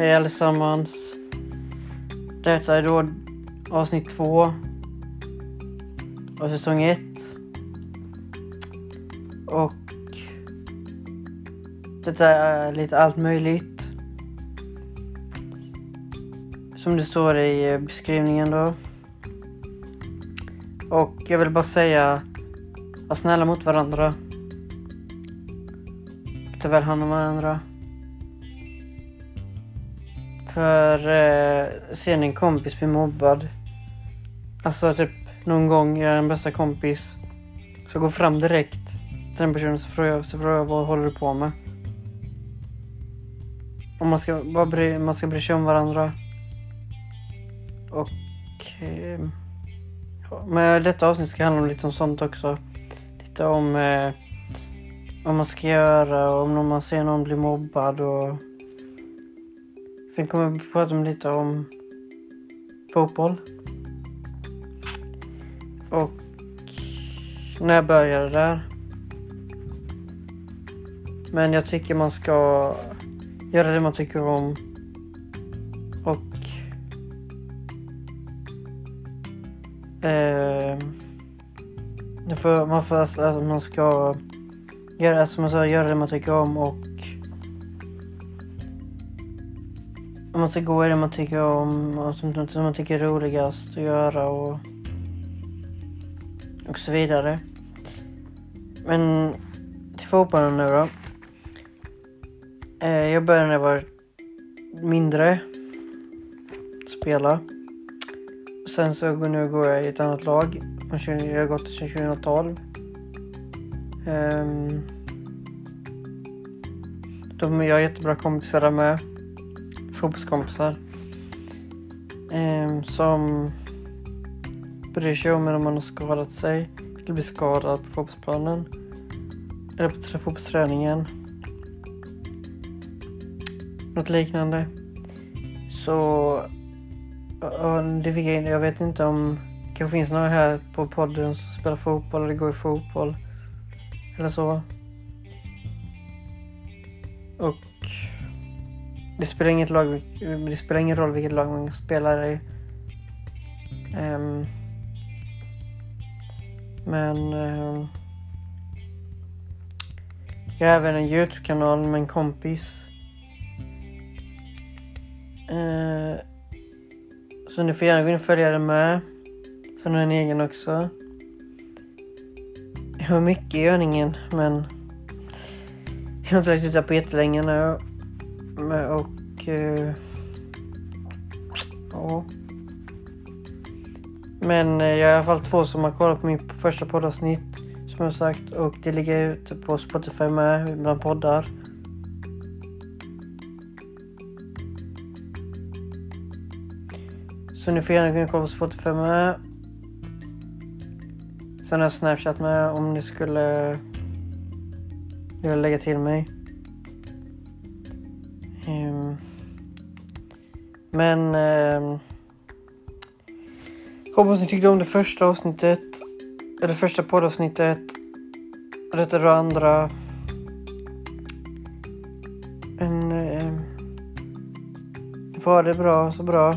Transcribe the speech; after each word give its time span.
Hej 0.00 0.14
allesammans. 0.14 0.94
Detta 2.42 2.76
är 2.76 2.82
då 2.82 3.08
avsnitt 3.70 4.08
två 4.08 4.52
av 6.40 6.48
säsong 6.48 6.82
ett. 6.82 7.34
Och 9.46 9.72
detta 12.04 12.28
är 12.28 12.72
lite 12.72 12.98
allt 12.98 13.16
möjligt. 13.16 13.90
Som 16.76 16.96
det 16.96 17.04
står 17.04 17.36
i 17.36 17.72
eh, 17.72 17.78
beskrivningen 17.78 18.50
då. 18.50 18.74
Och 20.90 21.16
jag 21.28 21.38
vill 21.38 21.50
bara 21.50 21.64
säga, 21.64 22.22
var 23.08 23.16
snälla 23.16 23.44
mot 23.44 23.64
varandra. 23.64 24.14
Ta 26.62 26.68
väl 26.68 26.82
hand 26.82 27.02
om 27.02 27.08
varandra. 27.08 27.60
För 30.54 30.98
eh, 31.08 31.66
sen 31.92 32.22
en 32.22 32.32
kompis 32.32 32.78
bli 32.78 32.86
mobbad. 32.86 33.48
Alltså 34.62 34.94
typ 34.94 35.10
någon 35.44 35.68
gång 35.68 35.98
jag 35.98 36.12
är 36.12 36.16
en 36.16 36.28
bästa 36.28 36.50
kompis. 36.50 37.16
Så 37.92 38.00
gå 38.00 38.10
fram 38.10 38.40
direkt 38.40 38.88
till 39.36 39.38
den 39.38 39.52
personen 39.52 39.78
så 39.78 39.90
frågar 39.90 40.10
jag, 40.10 40.26
så 40.26 40.38
frågar 40.38 40.56
jag 40.56 40.64
vad 40.64 40.86
håller 40.86 41.04
du 41.04 41.10
på 41.10 41.34
med? 41.34 41.52
Och 44.00 44.06
man 44.06 44.18
ska, 44.18 44.42
bara 44.54 44.66
bry, 44.66 44.98
man 44.98 45.14
ska 45.14 45.26
bry 45.26 45.40
sig 45.40 45.54
om 45.54 45.64
varandra. 45.64 46.12
Och... 47.90 48.10
Eh, 48.82 49.20
men 50.46 50.82
detta 50.82 51.08
avsnitt 51.08 51.28
ska 51.28 51.44
handla 51.44 51.62
om 51.62 51.68
lite 51.68 51.86
om 51.86 51.92
sånt 51.92 52.22
också. 52.22 52.58
Lite 53.18 53.44
om 53.44 53.76
eh, 53.76 54.12
vad 55.24 55.34
man 55.34 55.46
ska 55.46 55.68
göra 55.68 56.30
och 56.30 56.42
om 56.42 56.68
man 56.68 56.82
ser 56.82 57.04
någon 57.04 57.24
bli 57.24 57.36
mobbad 57.36 58.00
och 58.00 58.36
Sen 60.20 60.26
kommer 60.26 60.50
vi 60.50 60.58
prata 60.72 60.94
om 60.94 61.04
lite 61.04 61.28
om 61.28 61.66
fotboll. 62.94 63.40
Och 65.90 66.10
när 67.60 67.74
jag 67.74 67.86
började 67.86 68.28
där. 68.28 68.68
Men 71.32 71.52
jag 71.52 71.66
tycker 71.66 71.94
man 71.94 72.10
ska 72.10 72.32
göra 73.52 73.72
det 73.72 73.80
man 73.80 73.92
tycker 73.92 74.22
om. 74.22 74.56
Och 76.04 76.36
eh, 80.08 80.78
får, 82.36 82.66
man, 82.66 82.84
får, 82.84 82.96
alltså, 82.96 83.22
alltså 83.22 83.44
man 83.44 83.60
ska 83.60 84.14
göra, 84.98 85.20
alltså 85.20 85.40
man 85.40 85.70
göra 85.70 85.88
det 85.88 85.94
man 85.94 86.08
tycker 86.08 86.32
om 86.32 86.56
och 86.56 86.89
man 90.38 90.48
ska 90.48 90.60
gå 90.60 90.86
i 90.86 90.88
det 90.88 90.96
man 90.96 91.10
tycker 91.10 91.42
om 91.42 91.98
och 91.98 92.14
som, 92.14 92.48
som 92.48 92.62
man 92.62 92.74
tycker 92.74 93.00
är 93.00 93.08
roligast 93.08 93.68
att 93.68 93.82
göra 93.82 94.28
och, 94.28 94.58
och 96.68 96.78
så 96.78 96.92
vidare. 96.92 97.40
Men 98.86 99.32
till 99.98 100.08
fotbollen 100.08 100.56
nu 100.56 100.64
då. 100.64 100.88
Eh, 102.86 103.08
jag 103.08 103.24
började 103.24 103.46
när 103.46 103.52
jag 103.52 103.60
var 103.60 103.84
mindre. 104.82 105.40
Spela. 107.00 107.40
Sen 108.76 108.94
så 108.94 109.14
nu 109.16 109.48
går 109.48 109.68
jag 109.68 109.84
i 109.84 109.88
ett 109.88 110.00
annat 110.00 110.24
lag. 110.24 110.62
Jag 111.06 111.40
har 111.40 111.46
gått 111.46 111.68
sedan 111.68 111.88
2012. 111.88 112.60
Um, 114.06 114.06
ehm. 114.06 114.82
de, 117.38 117.62
jag 117.62 117.74
har 117.74 117.80
jättebra 117.80 118.16
kompisar 118.16 118.60
där 118.60 118.70
med 118.70 118.98
fotbollskompisar. 120.00 120.76
Eh, 122.32 122.82
som 122.82 123.50
bryr 124.94 125.14
sig 125.14 125.32
om 125.32 125.48
om 125.48 125.64
man 125.64 125.72
har 125.72 125.80
skadat 125.80 126.32
sig 126.32 126.68
eller 127.04 127.12
blir 127.12 127.24
skadad 127.24 127.82
på 127.82 127.88
fotbollsplanen. 127.88 128.64
Eller 129.78 129.88
på 129.88 130.18
fotbollsträningen. 130.18 131.06
Något 133.94 134.08
liknande. 134.08 134.66
Så 135.70 136.42
det 138.02 138.14
fick 138.14 138.26
jag, 138.26 138.44
jag 138.44 138.60
vet 138.60 138.80
inte 138.80 139.04
om 139.04 139.38
det 139.68 139.76
kanske 139.76 139.96
finns 139.96 140.10
några 140.10 140.28
här 140.28 140.60
på 140.74 140.86
podden 140.86 141.34
som 141.34 141.60
spelar 141.60 141.76
fotboll 141.76 142.24
eller 142.24 142.34
går 142.34 142.50
i 142.50 142.52
fotboll. 142.52 143.16
Eller 144.18 144.28
så. 144.28 144.60
Och 147.38 147.56
det 149.20 149.26
spelar, 149.26 149.50
inget 149.50 149.70
lag, 149.70 150.02
det 150.20 150.56
spelar 150.56 150.80
ingen 150.80 150.96
roll 150.96 151.12
vilket 151.12 151.32
lag 151.32 151.48
man 151.48 151.72
spelar 151.72 152.24
i. 152.24 152.40
Um, 153.96 154.46
men 156.86 157.16
um, 157.18 157.88
jag 160.58 160.68
har 160.68 160.76
även 160.76 160.94
en 160.94 161.08
Youtube-kanal 161.08 161.78
med 161.78 162.00
en 162.00 162.06
kompis. 162.06 162.84
Uh, 165.50 166.16
så 167.54 167.62
ni 167.62 167.74
får 167.74 167.88
gärna 167.88 168.02
gå 168.02 168.08
in 168.08 168.14
och 168.14 168.20
följa 168.20 168.50
den 168.50 168.66
med. 168.66 169.00
Sen 169.82 169.94
har 169.94 170.00
en 170.00 170.10
egen 170.10 170.40
också. 170.40 170.88
Jag 172.98 173.06
har 173.06 173.20
mycket 173.20 173.54
i 173.54 173.60
görningen 173.60 174.16
men 174.32 174.64
jag 176.24 176.30
har 176.30 176.38
inte 176.38 176.50
lagt 176.50 176.64
ut 176.64 176.72
det 176.72 176.82
på 176.82 176.94
jättelänge 176.94 177.42
nu. 177.42 177.89
Och... 178.66 179.48
Eh, 179.48 179.92
ja. 181.92 182.24
Men 184.40 184.80
eh, 184.80 184.86
jag 184.86 185.06
har 185.06 185.12
i 185.12 185.14
alla 185.14 185.22
fall 185.22 185.40
två 185.40 185.64
som 185.64 185.84
har 185.84 185.90
kollat 185.90 186.20
på 186.20 186.26
min 186.26 186.38
första 186.38 186.86
poddavsnitt. 186.86 187.40
Som 187.96 188.04
jag 188.04 188.14
sagt. 188.14 188.52
Och 188.52 188.74
det 188.82 188.92
ligger 188.92 189.32
ute 189.32 189.54
på 189.54 189.78
Spotify 189.78 190.28
med 190.28 190.78
bland 190.78 191.00
poddar. 191.00 191.46
Så 197.56 197.70
ni 197.70 197.82
får 197.82 197.94
gärna 197.94 198.10
gå 198.10 198.18
in 198.18 198.24
och 198.24 198.30
kolla 198.30 198.44
på 198.44 198.50
Spotify 198.50 198.90
med. 198.90 199.40
Sen 201.68 201.80
har 201.80 201.84
jag 201.84 201.92
Snapchat 201.92 202.38
med 202.38 202.70
om 202.70 202.92
ni 202.92 203.02
skulle 203.02 203.76
vilja 205.42 205.56
lägga 205.56 205.78
till 205.78 205.98
mig. 205.98 206.39
Um, 208.68 209.16
men 210.90 211.34
um, 211.34 211.98
hoppas 214.16 214.40
ni 214.40 214.46
tyckte 214.46 214.68
om 214.68 214.78
det 214.78 214.84
första 214.84 215.26
avsnittet. 215.26 215.80
Eller 216.62 216.74
första 216.74 217.02
poddavsnittet. 217.02 217.78
Och 218.92 218.96
detta 218.96 219.16
är 219.16 219.20
det 219.20 219.32
andra. 219.32 219.90
Men 222.78 223.12
um, 223.12 223.60
får 225.40 225.50
ha 225.50 225.62
det 225.62 225.74
bra 225.74 226.12
så 226.12 226.22
bra. 226.22 226.54